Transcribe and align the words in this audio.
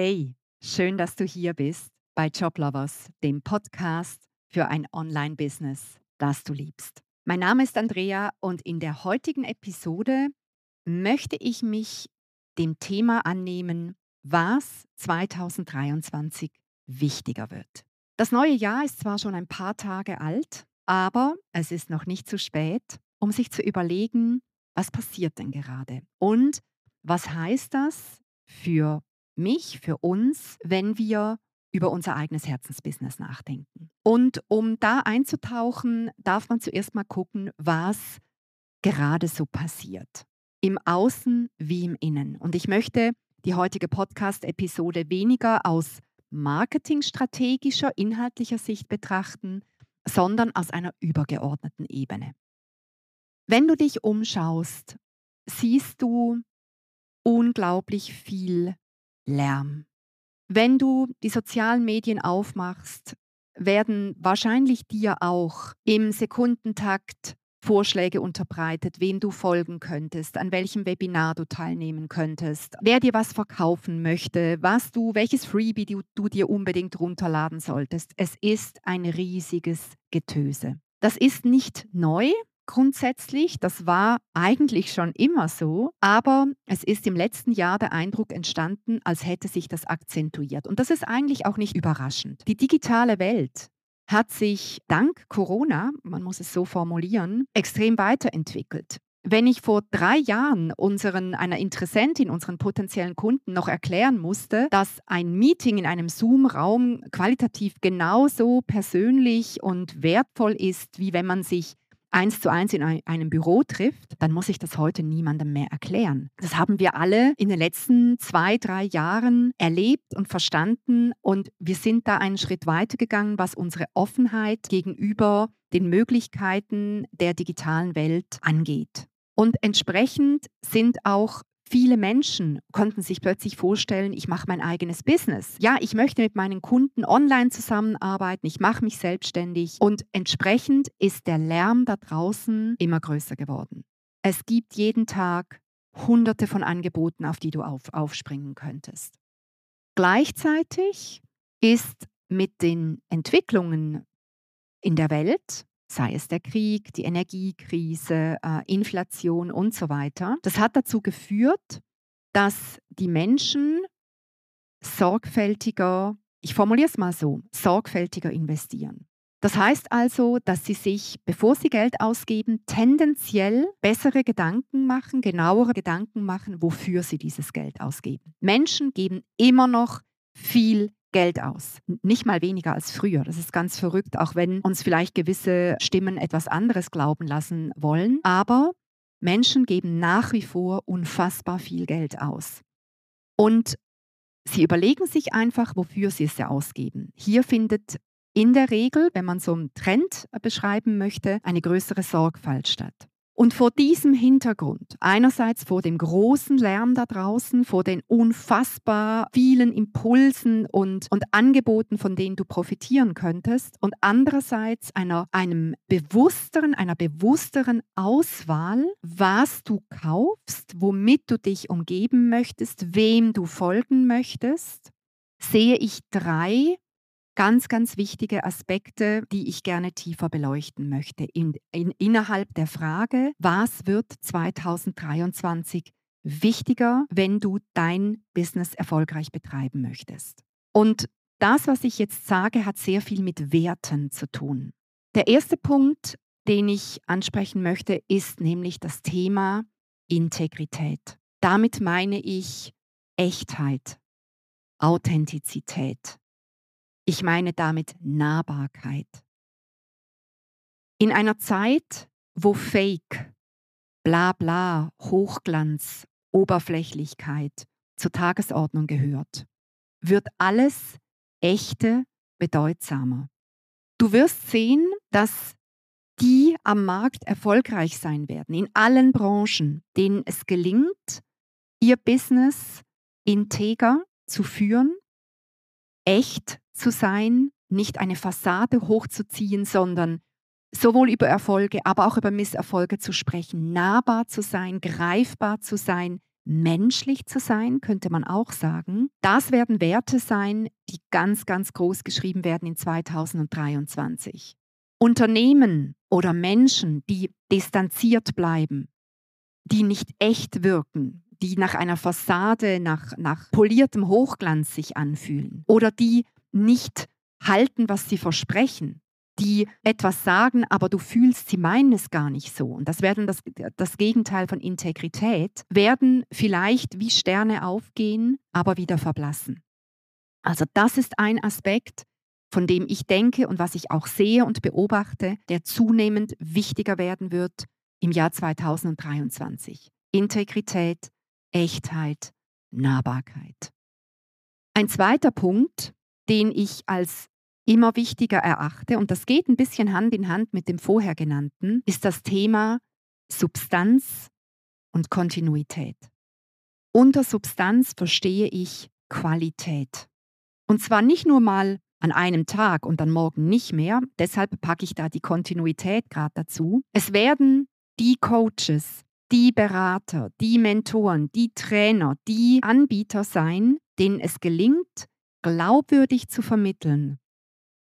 Hey, 0.00 0.36
schön, 0.62 0.96
dass 0.96 1.16
du 1.16 1.24
hier 1.24 1.54
bist 1.54 1.88
bei 2.14 2.28
Joblovers, 2.28 3.08
dem 3.24 3.42
Podcast 3.42 4.28
für 4.46 4.68
ein 4.68 4.86
Online-Business, 4.92 5.96
das 6.18 6.44
du 6.44 6.52
liebst. 6.52 7.02
Mein 7.24 7.40
Name 7.40 7.64
ist 7.64 7.76
Andrea 7.76 8.30
und 8.38 8.62
in 8.62 8.78
der 8.78 9.02
heutigen 9.02 9.42
Episode 9.42 10.28
möchte 10.84 11.34
ich 11.40 11.64
mich 11.64 12.08
dem 12.58 12.78
Thema 12.78 13.26
annehmen, 13.26 13.96
was 14.22 14.84
2023 14.98 16.52
wichtiger 16.86 17.50
wird. 17.50 17.84
Das 18.16 18.30
neue 18.30 18.54
Jahr 18.54 18.84
ist 18.84 19.00
zwar 19.00 19.18
schon 19.18 19.34
ein 19.34 19.48
paar 19.48 19.76
Tage 19.76 20.20
alt, 20.20 20.64
aber 20.86 21.34
es 21.50 21.72
ist 21.72 21.90
noch 21.90 22.06
nicht 22.06 22.28
zu 22.28 22.38
spät, 22.38 23.00
um 23.18 23.32
sich 23.32 23.50
zu 23.50 23.62
überlegen, 23.62 24.42
was 24.76 24.92
passiert 24.92 25.40
denn 25.40 25.50
gerade 25.50 26.02
und 26.20 26.60
was 27.02 27.30
heißt 27.30 27.74
das 27.74 28.22
für 28.46 29.02
mich, 29.38 29.80
für 29.80 29.96
uns, 29.98 30.58
wenn 30.62 30.98
wir 30.98 31.38
über 31.72 31.90
unser 31.90 32.16
eigenes 32.16 32.46
Herzensbusiness 32.46 33.18
nachdenken. 33.18 33.90
Und 34.02 34.42
um 34.48 34.78
da 34.80 35.00
einzutauchen, 35.00 36.10
darf 36.18 36.48
man 36.48 36.60
zuerst 36.60 36.94
mal 36.94 37.04
gucken, 37.04 37.50
was 37.56 38.18
gerade 38.82 39.28
so 39.28 39.44
passiert. 39.46 40.24
Im 40.60 40.78
Außen 40.84 41.50
wie 41.58 41.84
im 41.84 41.96
Innen. 42.00 42.36
Und 42.36 42.54
ich 42.54 42.68
möchte 42.68 43.12
die 43.44 43.54
heutige 43.54 43.88
Podcast-Episode 43.88 45.08
weniger 45.08 45.64
aus 45.64 46.00
marketingstrategischer, 46.30 47.96
inhaltlicher 47.96 48.58
Sicht 48.58 48.88
betrachten, 48.88 49.62
sondern 50.06 50.54
aus 50.54 50.70
einer 50.70 50.92
übergeordneten 51.00 51.86
Ebene. 51.88 52.34
Wenn 53.46 53.68
du 53.68 53.76
dich 53.76 54.04
umschaust, 54.04 54.96
siehst 55.46 56.02
du 56.02 56.42
unglaublich 57.22 58.12
viel 58.12 58.74
Lärm. 59.28 59.84
Wenn 60.48 60.78
du 60.78 61.06
die 61.22 61.28
sozialen 61.28 61.84
Medien 61.84 62.20
aufmachst, 62.20 63.14
werden 63.54 64.16
wahrscheinlich 64.18 64.86
dir 64.86 65.16
auch 65.20 65.72
im 65.84 66.12
Sekundentakt 66.12 67.36
Vorschläge 67.60 68.20
unterbreitet, 68.20 69.00
wem 69.00 69.20
du 69.20 69.30
folgen 69.30 69.80
könntest, 69.80 70.38
an 70.38 70.52
welchem 70.52 70.86
Webinar 70.86 71.34
du 71.34 71.44
teilnehmen 71.44 72.08
könntest, 72.08 72.76
wer 72.80 73.00
dir 73.00 73.12
was 73.12 73.32
verkaufen 73.32 74.00
möchte, 74.00 74.58
was 74.60 74.90
du, 74.92 75.12
welches 75.14 75.44
Freebie 75.44 75.84
du, 75.84 76.02
du 76.14 76.28
dir 76.28 76.48
unbedingt 76.48 76.98
runterladen 76.98 77.60
solltest. 77.60 78.12
Es 78.16 78.36
ist 78.40 78.78
ein 78.84 79.04
riesiges 79.04 79.94
Getöse. 80.10 80.80
Das 81.00 81.16
ist 81.16 81.44
nicht 81.44 81.86
neu, 81.92 82.30
grundsätzlich. 82.68 83.58
Das 83.58 83.86
war 83.86 84.18
eigentlich 84.34 84.92
schon 84.92 85.10
immer 85.12 85.48
so, 85.48 85.90
aber 86.00 86.46
es 86.66 86.84
ist 86.84 87.08
im 87.08 87.16
letzten 87.16 87.50
Jahr 87.50 87.80
der 87.80 87.92
Eindruck 87.92 88.32
entstanden, 88.32 89.00
als 89.02 89.26
hätte 89.26 89.48
sich 89.48 89.66
das 89.66 89.86
akzentuiert. 89.86 90.68
Und 90.68 90.78
das 90.78 90.90
ist 90.90 91.08
eigentlich 91.08 91.46
auch 91.46 91.56
nicht 91.56 91.76
überraschend. 91.76 92.42
Die 92.46 92.56
digitale 92.56 93.18
Welt 93.18 93.68
hat 94.08 94.30
sich 94.30 94.78
dank 94.86 95.24
Corona, 95.28 95.90
man 96.02 96.22
muss 96.22 96.40
es 96.40 96.52
so 96.52 96.64
formulieren, 96.64 97.46
extrem 97.54 97.98
weiterentwickelt. 97.98 98.98
Wenn 99.24 99.46
ich 99.46 99.60
vor 99.60 99.82
drei 99.90 100.16
Jahren 100.16 100.72
unseren, 100.76 101.34
einer 101.34 101.58
Interessentin, 101.58 102.30
unseren 102.30 102.56
potenziellen 102.56 103.16
Kunden 103.16 103.52
noch 103.52 103.68
erklären 103.68 104.18
musste, 104.18 104.68
dass 104.70 105.00
ein 105.06 105.32
Meeting 105.32 105.76
in 105.76 105.86
einem 105.86 106.08
Zoom-Raum 106.08 107.02
qualitativ 107.10 107.74
genauso 107.80 108.60
persönlich 108.66 109.62
und 109.62 110.02
wertvoll 110.02 110.52
ist, 110.52 110.98
wie 110.98 111.12
wenn 111.12 111.26
man 111.26 111.42
sich 111.42 111.74
eins 112.10 112.40
zu 112.40 112.50
eins 112.50 112.72
in 112.72 112.82
einem 112.82 113.30
Büro 113.30 113.62
trifft, 113.62 114.14
dann 114.18 114.32
muss 114.32 114.48
ich 114.48 114.58
das 114.58 114.78
heute 114.78 115.02
niemandem 115.02 115.52
mehr 115.52 115.68
erklären. 115.70 116.30
Das 116.38 116.56
haben 116.56 116.78
wir 116.78 116.94
alle 116.94 117.32
in 117.36 117.48
den 117.48 117.58
letzten 117.58 118.18
zwei, 118.18 118.56
drei 118.58 118.84
Jahren 118.84 119.52
erlebt 119.58 120.14
und 120.16 120.28
verstanden 120.28 121.12
und 121.20 121.50
wir 121.58 121.74
sind 121.74 122.08
da 122.08 122.18
einen 122.18 122.38
Schritt 122.38 122.66
weitergegangen, 122.66 123.38
was 123.38 123.54
unsere 123.54 123.86
Offenheit 123.94 124.68
gegenüber 124.68 125.48
den 125.72 125.88
Möglichkeiten 125.88 127.04
der 127.12 127.34
digitalen 127.34 127.94
Welt 127.94 128.38
angeht. 128.40 129.06
Und 129.34 129.56
entsprechend 129.60 130.46
sind 130.64 130.98
auch 131.04 131.42
Viele 131.70 131.98
Menschen 131.98 132.60
konnten 132.72 133.02
sich 133.02 133.20
plötzlich 133.20 133.56
vorstellen, 133.56 134.14
ich 134.14 134.26
mache 134.26 134.46
mein 134.48 134.62
eigenes 134.62 135.02
Business. 135.02 135.56
Ja, 135.58 135.76
ich 135.80 135.92
möchte 135.92 136.22
mit 136.22 136.34
meinen 136.34 136.62
Kunden 136.62 137.04
online 137.04 137.50
zusammenarbeiten, 137.50 138.46
ich 138.46 138.58
mache 138.58 138.82
mich 138.82 138.96
selbstständig 138.96 139.76
und 139.80 140.06
entsprechend 140.12 140.88
ist 140.98 141.26
der 141.26 141.36
Lärm 141.36 141.84
da 141.84 141.96
draußen 141.96 142.76
immer 142.78 143.00
größer 143.00 143.36
geworden. 143.36 143.84
Es 144.22 144.46
gibt 144.46 144.74
jeden 144.74 145.06
Tag 145.06 145.60
hunderte 145.94 146.46
von 146.46 146.62
Angeboten, 146.62 147.26
auf 147.26 147.38
die 147.38 147.50
du 147.50 147.62
auf, 147.62 147.82
aufspringen 147.92 148.54
könntest. 148.54 149.18
Gleichzeitig 149.94 151.20
ist 151.60 152.06
mit 152.28 152.62
den 152.62 153.02
Entwicklungen 153.10 154.06
in 154.80 154.96
der 154.96 155.10
Welt 155.10 155.66
sei 155.90 156.14
es 156.14 156.28
der 156.28 156.40
Krieg, 156.40 156.92
die 156.92 157.04
Energiekrise, 157.04 158.36
äh, 158.42 158.62
Inflation 158.66 159.50
und 159.50 159.74
so 159.74 159.88
weiter. 159.88 160.36
Das 160.42 160.58
hat 160.58 160.76
dazu 160.76 161.00
geführt, 161.00 161.80
dass 162.32 162.78
die 162.90 163.08
Menschen 163.08 163.80
sorgfältiger, 164.84 166.16
ich 166.40 166.54
formuliere 166.54 166.88
es 166.88 166.98
mal 166.98 167.12
so, 167.12 167.40
sorgfältiger 167.52 168.30
investieren. 168.30 169.06
Das 169.40 169.56
heißt 169.56 169.92
also, 169.92 170.38
dass 170.44 170.64
sie 170.64 170.74
sich, 170.74 171.20
bevor 171.24 171.54
sie 171.54 171.68
Geld 171.68 172.00
ausgeben, 172.00 172.60
tendenziell 172.66 173.68
bessere 173.80 174.24
Gedanken 174.24 174.86
machen, 174.86 175.20
genauere 175.20 175.74
Gedanken 175.74 176.24
machen, 176.24 176.60
wofür 176.60 177.04
sie 177.04 177.18
dieses 177.18 177.52
Geld 177.52 177.80
ausgeben. 177.80 178.34
Menschen 178.40 178.92
geben 178.92 179.22
immer 179.36 179.68
noch 179.68 180.00
viel 180.36 180.90
Geld 181.12 181.40
aus. 181.40 181.78
Nicht 182.02 182.26
mal 182.26 182.42
weniger 182.42 182.74
als 182.74 182.90
früher. 182.90 183.24
Das 183.24 183.38
ist 183.38 183.52
ganz 183.52 183.78
verrückt, 183.78 184.18
auch 184.18 184.34
wenn 184.34 184.60
uns 184.60 184.82
vielleicht 184.82 185.14
gewisse 185.14 185.76
Stimmen 185.80 186.16
etwas 186.18 186.48
anderes 186.48 186.90
glauben 186.90 187.26
lassen 187.26 187.72
wollen. 187.76 188.20
Aber 188.22 188.72
Menschen 189.20 189.64
geben 189.64 189.98
nach 189.98 190.32
wie 190.32 190.42
vor 190.42 190.82
unfassbar 190.86 191.58
viel 191.58 191.86
Geld 191.86 192.20
aus. 192.20 192.60
Und 193.36 193.76
sie 194.48 194.62
überlegen 194.62 195.06
sich 195.06 195.32
einfach, 195.32 195.76
wofür 195.76 196.10
sie 196.10 196.24
es 196.24 196.38
ja 196.38 196.48
ausgeben. 196.48 197.10
Hier 197.14 197.42
findet 197.42 197.96
in 198.34 198.52
der 198.52 198.70
Regel, 198.70 199.08
wenn 199.14 199.24
man 199.24 199.40
so 199.40 199.54
einen 199.54 199.72
Trend 199.74 200.26
beschreiben 200.42 200.98
möchte, 200.98 201.40
eine 201.42 201.60
größere 201.60 202.02
Sorgfalt 202.02 202.68
statt. 202.68 203.07
Und 203.38 203.54
vor 203.54 203.70
diesem 203.70 204.14
Hintergrund, 204.14 204.96
einerseits 204.98 205.62
vor 205.62 205.80
dem 205.80 205.96
großen 205.96 206.58
Lärm 206.58 206.96
da 206.96 207.06
draußen, 207.06 207.64
vor 207.64 207.84
den 207.84 208.02
unfassbar 208.08 209.28
vielen 209.32 209.72
Impulsen 209.72 210.66
und, 210.66 211.06
und 211.10 211.22
Angeboten, 211.30 211.98
von 211.98 212.16
denen 212.16 212.34
du 212.34 212.44
profitieren 212.44 213.14
könntest, 213.14 213.76
und 213.80 213.94
andererseits 214.00 214.90
einer, 214.96 215.28
einem 215.30 215.76
bewussteren, 215.86 216.74
einer 216.74 216.96
bewussteren 216.96 217.82
Auswahl, 217.94 218.84
was 219.02 219.62
du 219.62 219.84
kaufst, 219.88 220.72
womit 220.74 221.30
du 221.30 221.38
dich 221.38 221.70
umgeben 221.70 222.30
möchtest, 222.30 222.96
wem 222.96 223.34
du 223.34 223.46
folgen 223.46 224.08
möchtest, 224.08 224.90
sehe 225.40 225.76
ich 225.76 226.00
drei 226.10 226.76
ganz, 227.38 227.68
ganz 227.68 227.96
wichtige 227.96 228.42
Aspekte, 228.42 229.22
die 229.30 229.48
ich 229.48 229.62
gerne 229.62 229.92
tiefer 229.92 230.28
beleuchten 230.28 230.88
möchte. 230.88 231.22
In, 231.22 231.54
in, 231.70 231.92
innerhalb 231.96 232.52
der 232.54 232.66
Frage, 232.66 233.30
was 233.38 233.86
wird 233.86 234.12
2023 234.22 235.92
wichtiger, 236.24 237.06
wenn 237.10 237.38
du 237.38 237.60
dein 237.74 238.24
Business 238.34 238.74
erfolgreich 238.74 239.30
betreiben 239.30 239.82
möchtest? 239.82 240.42
Und 240.72 241.08
das, 241.38 241.68
was 241.68 241.84
ich 241.84 242.00
jetzt 242.00 242.26
sage, 242.26 242.66
hat 242.66 242.76
sehr 242.76 243.00
viel 243.00 243.22
mit 243.22 243.52
Werten 243.52 244.10
zu 244.10 244.28
tun. 244.28 244.72
Der 245.14 245.28
erste 245.28 245.56
Punkt, 245.56 246.16
den 246.48 246.68
ich 246.68 246.98
ansprechen 247.06 247.62
möchte, 247.62 248.02
ist 248.08 248.40
nämlich 248.40 248.80
das 248.80 249.00
Thema 249.00 249.62
Integrität. 250.08 251.20
Damit 251.40 251.80
meine 251.80 252.18
ich 252.18 252.72
Echtheit, 253.16 254.00
Authentizität, 254.80 256.18
ich 257.08 257.22
meine 257.22 257.54
damit 257.54 257.94
Nahbarkeit. 258.00 259.08
In 261.00 261.10
einer 261.10 261.38
Zeit, 261.38 262.10
wo 262.34 262.52
Fake, 262.52 263.32
Blabla, 264.04 264.90
Hochglanz, 265.00 266.06
Oberflächlichkeit 266.32 267.66
zur 267.96 268.12
Tagesordnung 268.12 268.86
gehört, 268.86 269.46
wird 270.02 270.26
alles 270.36 270.98
Echte 271.40 272.04
bedeutsamer. 272.38 273.30
Du 273.96 274.12
wirst 274.12 274.50
sehen, 274.50 274.86
dass 275.10 275.54
die 276.20 276.56
am 276.62 276.84
Markt 276.84 277.24
erfolgreich 277.24 277.96
sein 277.96 278.28
werden, 278.28 278.54
in 278.54 278.68
allen 278.74 279.12
Branchen, 279.12 279.82
denen 279.96 280.24
es 280.26 280.44
gelingt, 280.44 281.22
ihr 281.80 281.96
Business 281.96 282.82
integer 283.24 284.04
zu 284.26 284.42
führen, 284.42 284.94
echt 286.04 286.60
zu 286.78 286.90
sein, 286.90 287.50
nicht 287.68 287.98
eine 287.98 288.16
Fassade 288.16 288.88
hochzuziehen, 288.88 289.64
sondern 289.64 290.20
sowohl 290.72 291.10
über 291.10 291.26
Erfolge, 291.26 291.80
aber 291.84 292.06
auch 292.06 292.16
über 292.16 292.30
Misserfolge 292.30 292.98
zu 292.98 293.12
sprechen, 293.12 293.72
nahbar 293.72 294.26
zu 294.26 294.42
sein, 294.42 294.80
greifbar 294.80 295.60
zu 295.60 295.76
sein, 295.76 296.20
menschlich 296.44 297.26
zu 297.26 297.40
sein, 297.40 297.80
könnte 297.80 298.10
man 298.10 298.24
auch 298.24 298.52
sagen. 298.52 299.10
Das 299.20 299.52
werden 299.52 299.80
Werte 299.80 300.18
sein, 300.18 300.68
die 300.88 300.98
ganz, 301.10 301.46
ganz 301.46 301.72
groß 301.72 302.04
geschrieben 302.04 302.44
werden 302.44 302.66
in 302.66 302.76
2023. 302.76 304.56
Unternehmen 304.98 305.94
oder 306.10 306.32
Menschen, 306.32 307.04
die 307.08 307.30
distanziert 307.52 308.34
bleiben, 308.34 308.88
die 309.64 309.82
nicht 309.82 310.10
echt 310.18 310.64
wirken, 310.64 311.24
die 311.42 311.56
nach 311.56 311.74
einer 311.74 311.96
Fassade, 311.96 312.80
nach, 312.80 313.16
nach 313.16 313.50
poliertem 313.50 314.08
Hochglanz 314.08 314.74
sich 314.74 314.96
anfühlen 314.96 315.64
oder 315.68 315.90
die 315.90 316.24
nicht 316.52 317.08
halten, 317.42 317.88
was 317.88 318.08
sie 318.08 318.18
versprechen, 318.18 319.00
die 319.38 319.68
etwas 319.82 320.24
sagen, 320.24 320.64
aber 320.68 320.88
du 320.88 320.98
fühlst, 320.98 321.48
sie 321.48 321.56
meinen 321.56 321.92
es 321.92 322.10
gar 322.10 322.30
nicht 322.30 322.54
so. 322.54 322.66
Und 322.66 322.88
das 322.88 323.02
werden 323.02 323.26
das, 323.26 323.42
das 323.76 323.96
Gegenteil 323.96 324.48
von 324.48 324.60
Integrität, 324.60 325.64
werden 325.70 326.24
vielleicht 326.32 326.98
wie 326.98 327.10
Sterne 327.10 327.64
aufgehen, 327.64 328.38
aber 328.52 328.76
wieder 328.76 328.98
verblassen. 328.98 329.62
Also 330.42 330.64
das 330.74 330.98
ist 330.98 331.18
ein 331.18 331.42
Aspekt, 331.42 332.04
von 332.52 332.66
dem 332.66 332.86
ich 332.88 333.06
denke 333.06 333.48
und 333.48 333.58
was 333.58 333.74
ich 333.74 333.90
auch 333.90 334.06
sehe 334.06 334.44
und 334.44 334.62
beobachte, 334.62 335.36
der 335.48 335.64
zunehmend 335.64 336.34
wichtiger 336.38 336.98
werden 336.98 337.30
wird 337.30 337.66
im 338.00 338.12
Jahr 338.12 338.32
2023. 338.32 339.88
Integrität, 340.12 341.10
Echtheit, 341.52 342.32
Nahbarkeit. 342.70 343.72
Ein 344.74 344.88
zweiter 344.88 345.30
Punkt, 345.30 345.92
den 346.28 346.50
ich 346.50 346.82
als 346.86 347.26
immer 347.66 347.94
wichtiger 347.96 348.38
erachte, 348.38 348.98
und 348.98 349.10
das 349.10 349.26
geht 349.26 349.48
ein 349.48 349.56
bisschen 349.56 349.92
Hand 349.92 350.14
in 350.14 350.28
Hand 350.28 350.54
mit 350.54 350.68
dem 350.68 350.78
vorher 350.78 351.14
genannten, 351.14 351.82
ist 351.86 352.04
das 352.04 352.22
Thema 352.22 352.78
Substanz 353.30 354.28
und 354.92 355.10
Kontinuität. 355.10 355.96
Unter 356.92 357.22
Substanz 357.24 357.92
verstehe 357.96 358.48
ich 358.48 358.88
Qualität. 359.10 360.08
Und 360.66 360.80
zwar 360.82 361.02
nicht 361.02 361.26
nur 361.26 361.40
mal 361.40 361.78
an 362.00 362.12
einem 362.12 362.46
Tag 362.46 362.86
und 362.86 363.00
dann 363.00 363.10
morgen 363.10 363.48
nicht 363.48 363.72
mehr, 363.72 364.00
deshalb 364.18 364.60
packe 364.60 364.84
ich 364.84 364.94
da 364.94 365.08
die 365.08 365.20
Kontinuität 365.20 366.08
gerade 366.10 366.32
dazu. 366.34 366.82
Es 366.92 367.12
werden 367.12 367.68
die 367.98 368.16
Coaches, 368.20 369.04
die 369.32 369.52
Berater, 369.52 370.30
die 370.40 370.58
Mentoren, 370.58 371.30
die 371.34 371.50
Trainer, 371.54 372.14
die 372.26 372.60
Anbieter 372.62 373.24
sein, 373.24 373.78
denen 373.98 374.20
es 374.20 374.40
gelingt, 374.40 375.06
glaubwürdig 375.42 376.28
zu 376.28 376.42
vermitteln, 376.42 377.18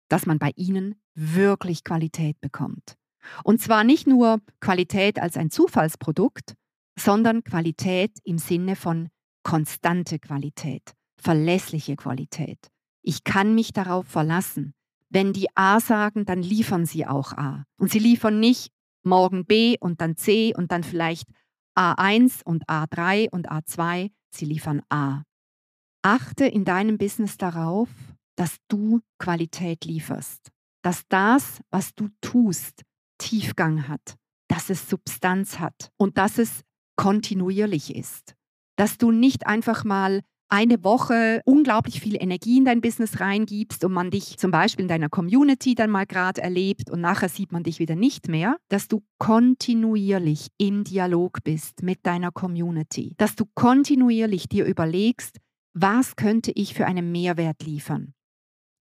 dass 0.08 0.26
man 0.26 0.38
bei 0.38 0.52
ihnen 0.56 1.00
wirklich 1.14 1.84
Qualität 1.84 2.40
bekommt. 2.40 2.96
Und 3.44 3.60
zwar 3.60 3.84
nicht 3.84 4.06
nur 4.06 4.40
Qualität 4.60 5.18
als 5.18 5.36
ein 5.36 5.50
Zufallsprodukt, 5.50 6.54
sondern 6.98 7.44
Qualität 7.44 8.18
im 8.24 8.38
Sinne 8.38 8.76
von 8.76 9.08
konstante 9.42 10.18
Qualität, 10.18 10.94
verlässliche 11.20 11.96
Qualität. 11.96 12.58
Ich 13.02 13.24
kann 13.24 13.54
mich 13.54 13.72
darauf 13.72 14.06
verlassen. 14.06 14.74
Wenn 15.08 15.32
die 15.32 15.46
A 15.54 15.78
sagen, 15.78 16.24
dann 16.24 16.42
liefern 16.42 16.84
sie 16.86 17.06
auch 17.06 17.32
A. 17.32 17.64
Und 17.78 17.92
sie 17.92 18.00
liefern 18.00 18.40
nicht 18.40 18.72
morgen 19.04 19.46
B 19.46 19.76
und 19.78 20.00
dann 20.00 20.16
C 20.16 20.52
und 20.56 20.72
dann 20.72 20.82
vielleicht 20.82 21.28
A1 21.76 22.42
und 22.44 22.68
A3 22.68 23.30
und 23.30 23.50
A2. 23.50 24.10
Sie 24.30 24.44
liefern 24.44 24.82
A. 24.88 25.22
Achte 26.06 26.44
in 26.44 26.64
deinem 26.64 26.98
Business 26.98 27.36
darauf, 27.36 27.88
dass 28.36 28.58
du 28.68 29.00
Qualität 29.18 29.84
lieferst, 29.84 30.52
dass 30.84 31.02
das, 31.08 31.60
was 31.72 31.96
du 31.96 32.10
tust, 32.20 32.82
Tiefgang 33.18 33.88
hat, 33.88 34.14
dass 34.46 34.70
es 34.70 34.88
Substanz 34.88 35.58
hat 35.58 35.90
und 35.96 36.16
dass 36.16 36.38
es 36.38 36.60
kontinuierlich 36.94 37.92
ist, 37.92 38.36
dass 38.76 38.98
du 38.98 39.10
nicht 39.10 39.48
einfach 39.48 39.82
mal 39.82 40.20
eine 40.48 40.84
Woche 40.84 41.40
unglaublich 41.44 42.00
viel 42.00 42.14
Energie 42.22 42.58
in 42.58 42.64
dein 42.64 42.80
Business 42.80 43.18
reingibst 43.18 43.84
und 43.84 43.92
man 43.92 44.12
dich 44.12 44.38
zum 44.38 44.52
Beispiel 44.52 44.84
in 44.84 44.88
deiner 44.88 45.08
Community 45.08 45.74
dann 45.74 45.90
mal 45.90 46.06
gerade 46.06 46.40
erlebt 46.40 46.88
und 46.88 47.00
nachher 47.00 47.28
sieht 47.28 47.50
man 47.50 47.64
dich 47.64 47.80
wieder 47.80 47.96
nicht 47.96 48.28
mehr, 48.28 48.58
dass 48.68 48.86
du 48.86 49.02
kontinuierlich 49.18 50.52
im 50.56 50.84
Dialog 50.84 51.42
bist 51.42 51.82
mit 51.82 52.06
deiner 52.06 52.30
Community, 52.30 53.14
dass 53.16 53.34
du 53.34 53.44
kontinuierlich 53.56 54.48
dir 54.48 54.66
überlegst, 54.66 55.38
was 55.78 56.16
könnte 56.16 56.52
ich 56.54 56.72
für 56.72 56.86
einen 56.86 57.12
Mehrwert 57.12 57.62
liefern. 57.62 58.14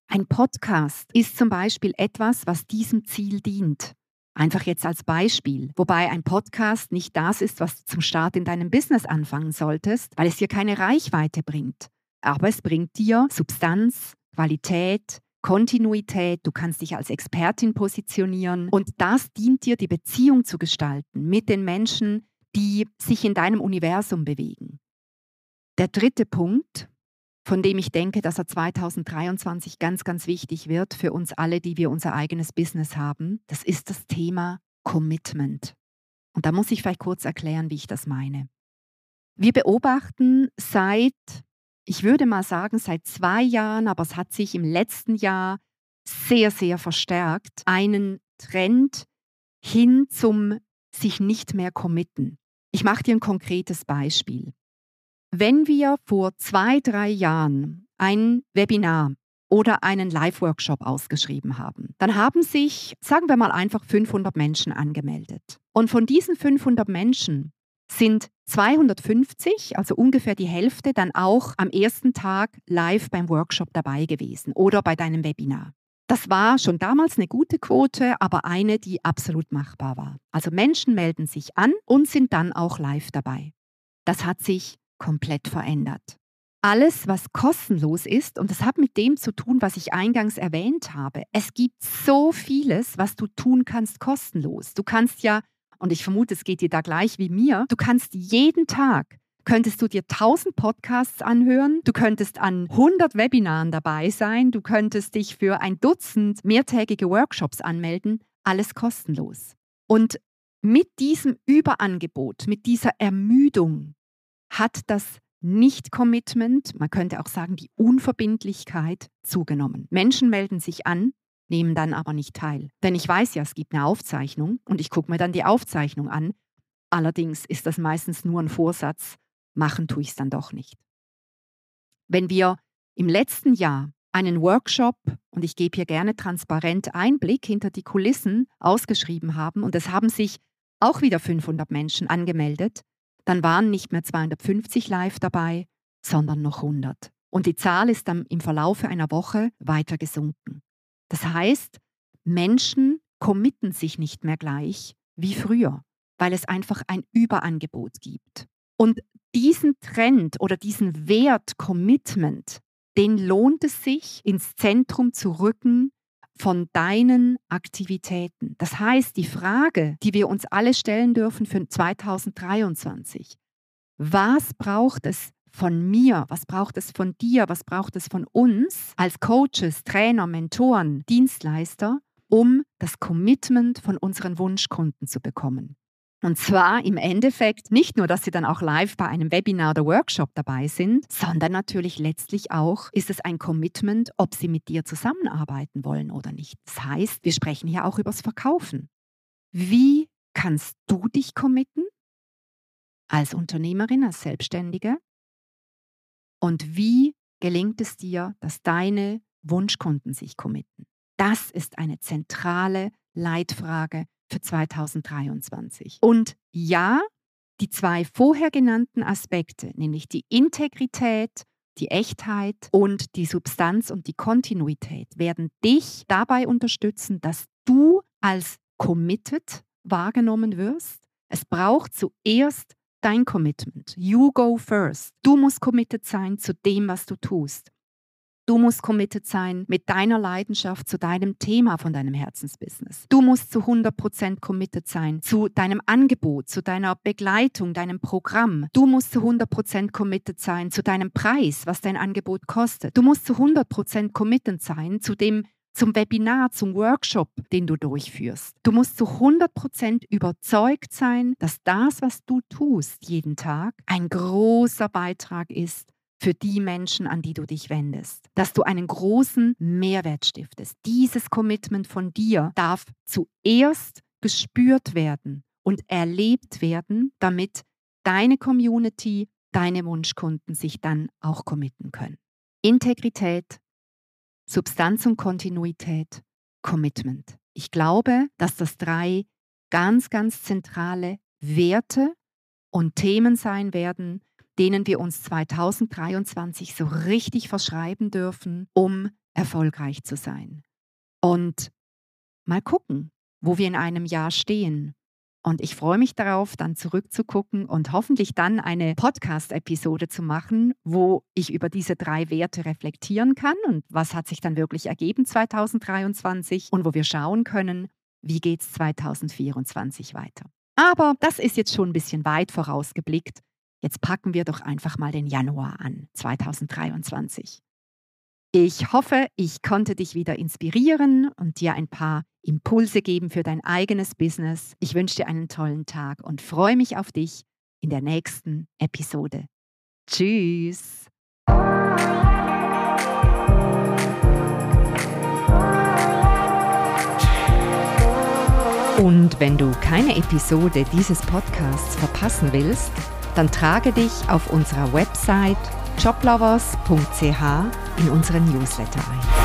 Ein 0.08 0.26
Podcast 0.26 1.10
ist 1.12 1.36
zum 1.36 1.50
Beispiel 1.50 1.92
etwas, 1.98 2.46
was 2.46 2.66
diesem 2.66 3.04
Ziel 3.04 3.40
dient. 3.40 3.92
Einfach 4.34 4.62
jetzt 4.62 4.86
als 4.86 5.04
Beispiel. 5.04 5.70
Wobei 5.76 6.10
ein 6.10 6.22
Podcast 6.22 6.92
nicht 6.92 7.14
das 7.14 7.42
ist, 7.42 7.60
was 7.60 7.76
du 7.76 7.84
zum 7.84 8.00
Start 8.00 8.34
in 8.34 8.46
deinem 8.46 8.70
Business 8.70 9.04
anfangen 9.04 9.52
solltest, 9.52 10.14
weil 10.16 10.28
es 10.28 10.38
dir 10.38 10.48
keine 10.48 10.78
Reichweite 10.78 11.42
bringt. 11.42 11.88
Aber 12.22 12.48
es 12.48 12.62
bringt 12.62 12.96
dir 12.96 13.28
Substanz, 13.30 14.14
Qualität, 14.34 15.18
Kontinuität, 15.42 16.40
du 16.44 16.50
kannst 16.50 16.80
dich 16.80 16.96
als 16.96 17.10
Expertin 17.10 17.74
positionieren 17.74 18.70
und 18.70 18.88
das 18.96 19.30
dient 19.34 19.66
dir, 19.66 19.76
die 19.76 19.86
Beziehung 19.86 20.44
zu 20.46 20.56
gestalten 20.56 21.28
mit 21.28 21.50
den 21.50 21.62
Menschen, 21.62 22.26
die 22.56 22.88
sich 22.98 23.26
in 23.26 23.34
deinem 23.34 23.60
Universum 23.60 24.24
bewegen. 24.24 24.80
Der 25.78 25.88
dritte 25.88 26.24
Punkt, 26.24 26.88
von 27.44 27.62
dem 27.62 27.76
ich 27.78 27.92
denke, 27.92 28.22
dass 28.22 28.38
er 28.38 28.46
2023 28.46 29.78
ganz, 29.78 30.04
ganz 30.04 30.26
wichtig 30.26 30.68
wird 30.68 30.94
für 30.94 31.12
uns 31.12 31.32
alle, 31.32 31.60
die 31.60 31.76
wir 31.76 31.90
unser 31.90 32.14
eigenes 32.14 32.52
Business 32.52 32.96
haben. 32.96 33.40
Das 33.46 33.62
ist 33.62 33.90
das 33.90 34.06
Thema 34.06 34.58
Commitment. 34.84 35.74
Und 36.34 36.46
da 36.46 36.52
muss 36.52 36.70
ich 36.70 36.82
vielleicht 36.82 37.00
kurz 37.00 37.24
erklären, 37.24 37.70
wie 37.70 37.74
ich 37.74 37.86
das 37.86 38.06
meine. 38.06 38.48
Wir 39.38 39.52
beobachten 39.52 40.48
seit, 40.56 41.14
ich 41.84 42.02
würde 42.02 42.24
mal 42.24 42.42
sagen, 42.42 42.78
seit 42.78 43.06
zwei 43.06 43.42
Jahren, 43.42 43.86
aber 43.86 44.02
es 44.02 44.16
hat 44.16 44.32
sich 44.32 44.54
im 44.54 44.64
letzten 44.64 45.14
Jahr 45.14 45.58
sehr, 46.08 46.50
sehr 46.50 46.78
verstärkt, 46.78 47.62
einen 47.66 48.20
Trend 48.38 49.04
hin 49.62 50.06
zum 50.08 50.58
sich 50.94 51.20
nicht 51.20 51.52
mehr 51.52 51.70
committen. 51.70 52.38
Ich 52.72 52.82
mache 52.82 53.02
dir 53.02 53.14
ein 53.14 53.20
konkretes 53.20 53.84
Beispiel. 53.84 54.52
Wenn 55.30 55.66
wir 55.66 55.96
vor 56.04 56.36
zwei, 56.36 56.80
drei 56.80 57.08
Jahren 57.08 57.86
ein 57.98 58.42
Webinar 58.54 59.12
oder 59.48 59.82
einen 59.82 60.10
Live-Workshop 60.10 60.82
ausgeschrieben 60.82 61.58
haben, 61.58 61.94
dann 61.98 62.14
haben 62.14 62.42
sich, 62.42 62.94
sagen 63.00 63.28
wir 63.28 63.36
mal 63.36 63.50
einfach, 63.50 63.84
500 63.84 64.36
Menschen 64.36 64.72
angemeldet. 64.72 65.58
Und 65.72 65.90
von 65.90 66.06
diesen 66.06 66.36
500 66.36 66.88
Menschen 66.88 67.52
sind 67.90 68.28
250, 68.46 69.76
also 69.78 69.94
ungefähr 69.94 70.34
die 70.34 70.46
Hälfte, 70.46 70.92
dann 70.92 71.10
auch 71.14 71.54
am 71.56 71.68
ersten 71.70 72.12
Tag 72.12 72.50
live 72.68 73.10
beim 73.10 73.28
Workshop 73.28 73.68
dabei 73.72 74.06
gewesen 74.06 74.52
oder 74.54 74.82
bei 74.82 74.96
deinem 74.96 75.24
Webinar. 75.24 75.72
Das 76.08 76.30
war 76.30 76.58
schon 76.58 76.78
damals 76.78 77.16
eine 77.16 77.26
gute 77.26 77.58
Quote, 77.58 78.14
aber 78.20 78.44
eine, 78.44 78.78
die 78.78 79.04
absolut 79.04 79.50
machbar 79.50 79.96
war. 79.96 80.18
Also 80.30 80.50
Menschen 80.52 80.94
melden 80.94 81.26
sich 81.26 81.56
an 81.56 81.72
und 81.84 82.08
sind 82.08 82.32
dann 82.32 82.52
auch 82.52 82.78
live 82.78 83.10
dabei. 83.10 83.52
Das 84.04 84.24
hat 84.24 84.40
sich 84.40 84.76
komplett 84.98 85.48
verändert. 85.48 86.16
Alles, 86.62 87.06
was 87.06 87.32
kostenlos 87.32 88.06
ist, 88.06 88.38
und 88.38 88.50
das 88.50 88.62
hat 88.62 88.78
mit 88.78 88.96
dem 88.96 89.16
zu 89.16 89.32
tun, 89.32 89.58
was 89.60 89.76
ich 89.76 89.92
eingangs 89.92 90.36
erwähnt 90.36 90.94
habe. 90.94 91.22
Es 91.32 91.54
gibt 91.54 91.80
so 91.82 92.32
vieles, 92.32 92.98
was 92.98 93.14
du 93.14 93.26
tun 93.28 93.64
kannst 93.64 94.00
kostenlos. 94.00 94.74
Du 94.74 94.82
kannst 94.82 95.22
ja, 95.22 95.40
und 95.78 95.92
ich 95.92 96.02
vermute, 96.02 96.34
es 96.34 96.44
geht 96.44 96.60
dir 96.60 96.68
da 96.68 96.80
gleich 96.80 97.18
wie 97.18 97.28
mir, 97.28 97.66
du 97.68 97.76
kannst 97.76 98.14
jeden 98.14 98.66
Tag 98.66 99.18
könntest 99.46 99.80
du 99.80 99.88
dir 99.88 100.02
1000 100.02 100.54
Podcasts 100.56 101.22
anhören, 101.22 101.80
du 101.84 101.92
könntest 101.92 102.38
an 102.38 102.66
100 102.68 103.14
Webinaren 103.14 103.70
dabei 103.70 104.10
sein, 104.10 104.50
du 104.50 104.60
könntest 104.60 105.14
dich 105.14 105.36
für 105.36 105.62
ein 105.62 105.78
Dutzend 105.80 106.44
mehrtägige 106.44 107.08
Workshops 107.08 107.62
anmelden, 107.62 108.18
alles 108.42 108.74
kostenlos. 108.74 109.54
Und 109.86 110.20
mit 110.62 110.88
diesem 110.98 111.36
Überangebot, 111.46 112.48
mit 112.48 112.66
dieser 112.66 112.90
Ermüdung, 112.98 113.94
hat 114.50 114.80
das 114.86 115.18
Nicht-Commitment, 115.40 116.78
man 116.78 116.90
könnte 116.90 117.20
auch 117.20 117.28
sagen 117.28 117.56
die 117.56 117.70
Unverbindlichkeit, 117.76 119.08
zugenommen. 119.22 119.86
Menschen 119.90 120.30
melden 120.30 120.60
sich 120.60 120.86
an, 120.86 121.12
nehmen 121.48 121.74
dann 121.74 121.94
aber 121.94 122.12
nicht 122.12 122.34
teil. 122.34 122.70
Denn 122.82 122.94
ich 122.94 123.06
weiß 123.06 123.34
ja, 123.34 123.42
es 123.42 123.54
gibt 123.54 123.74
eine 123.74 123.84
Aufzeichnung 123.84 124.60
und 124.64 124.80
ich 124.80 124.90
gucke 124.90 125.10
mir 125.10 125.18
dann 125.18 125.32
die 125.32 125.44
Aufzeichnung 125.44 126.08
an. 126.08 126.32
Allerdings 126.90 127.44
ist 127.44 127.66
das 127.66 127.78
meistens 127.78 128.24
nur 128.24 128.42
ein 128.42 128.48
Vorsatz, 128.48 129.16
machen 129.54 129.88
tue 129.88 130.02
ich 130.02 130.10
es 130.10 130.16
dann 130.16 130.30
doch 130.30 130.52
nicht. 130.52 130.74
Wenn 132.08 132.30
wir 132.30 132.58
im 132.94 133.08
letzten 133.08 133.54
Jahr 133.54 133.92
einen 134.12 134.40
Workshop, 134.40 134.96
und 135.30 135.44
ich 135.44 135.56
gebe 135.56 135.76
hier 135.76 135.84
gerne 135.84 136.16
transparent 136.16 136.94
Einblick 136.94 137.44
hinter 137.44 137.70
die 137.70 137.82
Kulissen, 137.82 138.46
ausgeschrieben 138.58 139.34
haben, 139.34 139.62
und 139.62 139.74
es 139.74 139.90
haben 139.90 140.08
sich 140.08 140.38
auch 140.80 141.02
wieder 141.02 141.20
500 141.20 141.70
Menschen 141.70 142.08
angemeldet, 142.08 142.80
dann 143.26 143.42
waren 143.42 143.70
nicht 143.70 143.92
mehr 143.92 144.02
250 144.02 144.88
live 144.88 145.18
dabei, 145.18 145.66
sondern 146.04 146.40
noch 146.40 146.58
100. 146.58 147.10
Und 147.30 147.46
die 147.46 147.56
Zahl 147.56 147.90
ist 147.90 148.08
dann 148.08 148.24
im 148.28 148.40
Verlaufe 148.40 148.88
einer 148.88 149.10
Woche 149.10 149.50
weiter 149.58 149.98
gesunken. 149.98 150.62
Das 151.08 151.24
heißt, 151.24 151.78
Menschen 152.24 153.00
committen 153.18 153.72
sich 153.72 153.98
nicht 153.98 154.24
mehr 154.24 154.36
gleich 154.36 154.94
wie 155.16 155.34
früher, 155.34 155.82
weil 156.18 156.32
es 156.32 156.46
einfach 156.46 156.82
ein 156.86 157.02
Überangebot 157.12 158.00
gibt. 158.00 158.46
Und 158.78 159.00
diesen 159.34 159.78
Trend 159.80 160.36
oder 160.40 160.56
diesen 160.56 161.08
Wert 161.08 161.56
Commitment, 161.58 162.60
den 162.96 163.18
lohnt 163.18 163.64
es 163.64 163.82
sich, 163.82 164.20
ins 164.24 164.54
Zentrum 164.54 165.12
zu 165.12 165.32
rücken 165.32 165.90
von 166.38 166.68
deinen 166.72 167.38
Aktivitäten. 167.48 168.54
Das 168.58 168.78
heißt, 168.78 169.16
die 169.16 169.24
Frage, 169.24 169.96
die 170.02 170.14
wir 170.14 170.28
uns 170.28 170.44
alle 170.46 170.74
stellen 170.74 171.14
dürfen 171.14 171.46
für 171.46 171.66
2023, 171.66 173.36
was 173.98 174.54
braucht 174.54 175.06
es 175.06 175.30
von 175.50 175.90
mir, 175.90 176.26
was 176.28 176.44
braucht 176.44 176.76
es 176.76 176.90
von 176.90 177.16
dir, 177.18 177.48
was 177.48 177.64
braucht 177.64 177.96
es 177.96 178.08
von 178.08 178.26
uns 178.30 178.92
als 178.96 179.20
Coaches, 179.20 179.84
Trainer, 179.84 180.26
Mentoren, 180.26 181.02
Dienstleister, 181.08 182.00
um 182.28 182.62
das 182.78 183.00
Commitment 183.00 183.78
von 183.78 183.96
unseren 183.96 184.38
Wunschkunden 184.38 185.06
zu 185.06 185.20
bekommen. 185.20 185.76
Und 186.26 186.36
zwar 186.36 186.84
im 186.84 186.96
Endeffekt 186.96 187.70
nicht 187.70 187.96
nur, 187.96 188.08
dass 188.08 188.24
sie 188.24 188.32
dann 188.32 188.44
auch 188.44 188.60
live 188.60 188.96
bei 188.96 189.06
einem 189.06 189.30
Webinar 189.30 189.70
oder 189.70 189.86
Workshop 189.86 190.30
dabei 190.34 190.66
sind, 190.66 191.06
sondern 191.08 191.52
natürlich 191.52 192.00
letztlich 192.00 192.50
auch 192.50 192.88
ist 192.90 193.10
es 193.10 193.20
ein 193.20 193.38
Commitment, 193.38 194.10
ob 194.16 194.34
sie 194.34 194.48
mit 194.48 194.66
dir 194.66 194.84
zusammenarbeiten 194.84 195.84
wollen 195.84 196.10
oder 196.10 196.32
nicht. 196.32 196.58
Das 196.64 196.82
heißt, 196.82 197.24
wir 197.24 197.30
sprechen 197.30 197.68
hier 197.68 197.84
auch 197.84 198.00
übers 198.00 198.22
Verkaufen. 198.22 198.88
Wie 199.52 200.08
kannst 200.34 200.74
du 200.88 201.06
dich 201.06 201.36
committen 201.36 201.84
als 203.06 203.32
Unternehmerin, 203.32 204.02
als 204.02 204.20
Selbstständige? 204.22 204.98
Und 206.40 206.76
wie 206.76 207.14
gelingt 207.38 207.80
es 207.80 207.96
dir, 207.96 208.34
dass 208.40 208.62
deine 208.62 209.20
Wunschkunden 209.42 210.12
sich 210.12 210.36
committen? 210.36 210.86
Das 211.18 211.52
ist 211.52 211.78
eine 211.78 212.00
zentrale 212.00 212.90
Leitfrage 213.14 214.06
für 214.30 214.40
2023. 214.40 215.98
Und 216.00 216.36
ja, 216.52 217.00
die 217.60 217.70
zwei 217.70 218.04
vorher 218.04 218.50
genannten 218.50 219.02
Aspekte, 219.02 219.70
nämlich 219.74 220.08
die 220.08 220.24
Integrität, 220.28 221.42
die 221.78 221.88
Echtheit 221.88 222.56
und 222.72 223.16
die 223.16 223.26
Substanz 223.26 223.90
und 223.90 224.06
die 224.06 224.14
Kontinuität, 224.14 225.08
werden 225.16 225.50
dich 225.64 226.04
dabei 226.08 226.46
unterstützen, 226.46 227.20
dass 227.20 227.44
du 227.64 228.02
als 228.20 228.56
committed 228.78 229.62
wahrgenommen 229.84 230.56
wirst. 230.56 231.08
Es 231.28 231.44
braucht 231.44 231.94
zuerst 231.94 232.74
dein 233.00 233.24
Commitment. 233.24 233.94
You 233.96 234.32
go 234.32 234.56
first. 234.56 235.10
Du 235.22 235.36
musst 235.36 235.60
committed 235.60 236.04
sein 236.04 236.38
zu 236.38 236.54
dem, 236.54 236.88
was 236.88 237.06
du 237.06 237.16
tust. 237.16 237.70
Du 238.46 238.58
musst 238.58 238.80
committed 238.80 239.26
sein 239.26 239.64
mit 239.66 239.88
deiner 239.90 240.20
Leidenschaft 240.20 240.88
zu 240.88 240.98
deinem 240.98 241.36
Thema 241.40 241.78
von 241.78 241.92
deinem 241.92 242.14
Herzensbusiness. 242.14 243.06
Du 243.08 243.20
musst 243.20 243.50
zu 243.50 243.62
100% 243.62 244.38
committed 244.38 244.86
sein 244.86 245.20
zu 245.20 245.48
deinem 245.48 245.80
Angebot, 245.84 246.48
zu 246.48 246.62
deiner 246.62 246.94
Begleitung, 246.94 247.74
deinem 247.74 247.98
Programm. 247.98 248.68
Du 248.72 248.86
musst 248.86 249.10
zu 249.10 249.18
100% 249.20 249.90
committed 249.90 250.38
sein 250.38 250.70
zu 250.70 250.84
deinem 250.84 251.10
Preis, 251.10 251.66
was 251.66 251.80
dein 251.80 251.96
Angebot 251.96 252.46
kostet. 252.46 252.96
Du 252.96 253.02
musst 253.02 253.26
zu 253.26 253.32
100% 253.32 254.12
committed 254.12 254.62
sein 254.62 255.00
zu 255.00 255.16
dem 255.16 255.42
zum 255.74 255.96
Webinar, 255.96 256.52
zum 256.52 256.74
Workshop, 256.76 257.28
den 257.52 257.66
du 257.66 257.76
durchführst. 257.76 258.56
Du 258.62 258.70
musst 258.70 258.96
zu 258.96 259.06
100% 259.06 260.04
überzeugt 260.08 260.92
sein, 260.92 261.34
dass 261.40 261.58
das, 261.64 262.00
was 262.00 262.24
du 262.24 262.40
tust 262.48 263.08
jeden 263.08 263.34
Tag, 263.34 263.74
ein 263.86 264.08
großer 264.08 264.88
Beitrag 264.88 265.50
ist 265.50 265.95
für 266.20 266.34
die 266.34 266.60
Menschen, 266.60 267.06
an 267.06 267.22
die 267.22 267.34
du 267.34 267.44
dich 267.46 267.70
wendest. 267.70 268.26
Dass 268.34 268.52
du 268.52 268.62
einen 268.62 268.86
großen 268.86 269.54
Mehrwert 269.58 270.24
stiftest. 270.24 270.76
Dieses 270.86 271.30
Commitment 271.30 271.86
von 271.86 272.12
dir 272.12 272.52
darf 272.54 272.84
zuerst 273.04 274.00
gespürt 274.20 274.94
werden 274.94 275.44
und 275.62 275.82
erlebt 275.88 276.62
werden, 276.62 277.12
damit 277.18 277.62
deine 278.04 278.38
Community, 278.38 279.28
deine 279.52 279.84
Wunschkunden 279.84 280.54
sich 280.54 280.80
dann 280.80 281.08
auch 281.20 281.44
committen 281.44 281.92
können. 281.92 282.18
Integrität, 282.62 283.60
Substanz 284.48 285.06
und 285.06 285.16
Kontinuität, 285.16 286.22
Commitment. 286.62 287.36
Ich 287.52 287.70
glaube, 287.70 288.28
dass 288.38 288.56
das 288.56 288.76
drei 288.76 289.26
ganz, 289.70 290.10
ganz 290.10 290.42
zentrale 290.42 291.18
Werte 291.40 292.14
und 292.70 292.94
Themen 292.94 293.36
sein 293.36 293.74
werden, 293.74 294.22
denen 294.58 294.86
wir 294.86 295.00
uns 295.00 295.22
2023 295.22 296.74
so 296.74 296.84
richtig 296.84 297.48
verschreiben 297.48 298.10
dürfen, 298.10 298.68
um 298.74 299.10
erfolgreich 299.34 300.02
zu 300.04 300.16
sein. 300.16 300.62
Und 301.20 301.70
mal 302.46 302.62
gucken, 302.62 303.10
wo 303.40 303.58
wir 303.58 303.66
in 303.66 303.76
einem 303.76 304.04
Jahr 304.04 304.30
stehen. 304.30 304.94
Und 305.42 305.60
ich 305.60 305.76
freue 305.76 305.98
mich 305.98 306.16
darauf, 306.16 306.56
dann 306.56 306.74
zurückzugucken 306.74 307.66
und 307.66 307.92
hoffentlich 307.92 308.34
dann 308.34 308.58
eine 308.58 308.96
Podcast-Episode 308.96 310.08
zu 310.08 310.22
machen, 310.22 310.74
wo 310.82 311.22
ich 311.34 311.52
über 311.52 311.68
diese 311.68 311.94
drei 311.94 312.30
Werte 312.30 312.64
reflektieren 312.64 313.36
kann 313.36 313.54
und 313.68 313.84
was 313.88 314.12
hat 314.12 314.26
sich 314.26 314.40
dann 314.40 314.56
wirklich 314.56 314.86
ergeben 314.86 315.24
2023 315.24 316.68
und 316.72 316.84
wo 316.84 316.94
wir 316.94 317.04
schauen 317.04 317.44
können, 317.44 317.86
wie 318.22 318.40
geht 318.40 318.62
es 318.62 318.72
2024 318.72 320.14
weiter. 320.14 320.46
Aber 320.74 321.14
das 321.20 321.38
ist 321.38 321.56
jetzt 321.56 321.72
schon 321.72 321.90
ein 321.90 321.92
bisschen 321.92 322.24
weit 322.24 322.50
vorausgeblickt. 322.50 323.40
Jetzt 323.86 324.00
packen 324.00 324.34
wir 324.34 324.42
doch 324.42 324.62
einfach 324.62 324.98
mal 324.98 325.12
den 325.12 325.28
Januar 325.28 325.78
an, 325.78 326.08
2023. 326.14 327.60
Ich 328.50 328.92
hoffe, 328.92 329.28
ich 329.36 329.62
konnte 329.62 329.94
dich 329.94 330.16
wieder 330.16 330.36
inspirieren 330.40 331.30
und 331.38 331.60
dir 331.60 331.74
ein 331.74 331.86
paar 331.86 332.24
Impulse 332.42 333.00
geben 333.00 333.30
für 333.30 333.44
dein 333.44 333.62
eigenes 333.62 334.16
Business. 334.16 334.72
Ich 334.80 334.96
wünsche 334.96 335.14
dir 335.14 335.28
einen 335.28 335.46
tollen 335.46 335.86
Tag 335.86 336.20
und 336.24 336.40
freue 336.40 336.74
mich 336.74 336.96
auf 336.96 337.12
dich 337.12 337.42
in 337.80 337.90
der 337.90 338.00
nächsten 338.00 338.66
Episode. 338.80 339.46
Tschüss. 340.10 341.06
Und 348.98 349.38
wenn 349.38 349.56
du 349.56 349.70
keine 349.80 350.16
Episode 350.16 350.84
dieses 350.92 351.20
Podcasts 351.22 351.94
verpassen 351.94 352.52
willst, 352.52 352.90
dann 353.36 353.50
trage 353.50 353.92
dich 353.92 354.12
auf 354.28 354.48
unserer 354.48 354.92
Website 354.92 355.56
joblovers.ch 355.98 357.42
in 357.98 358.10
unseren 358.10 358.44
Newsletter 358.46 359.00
ein. 359.10 359.35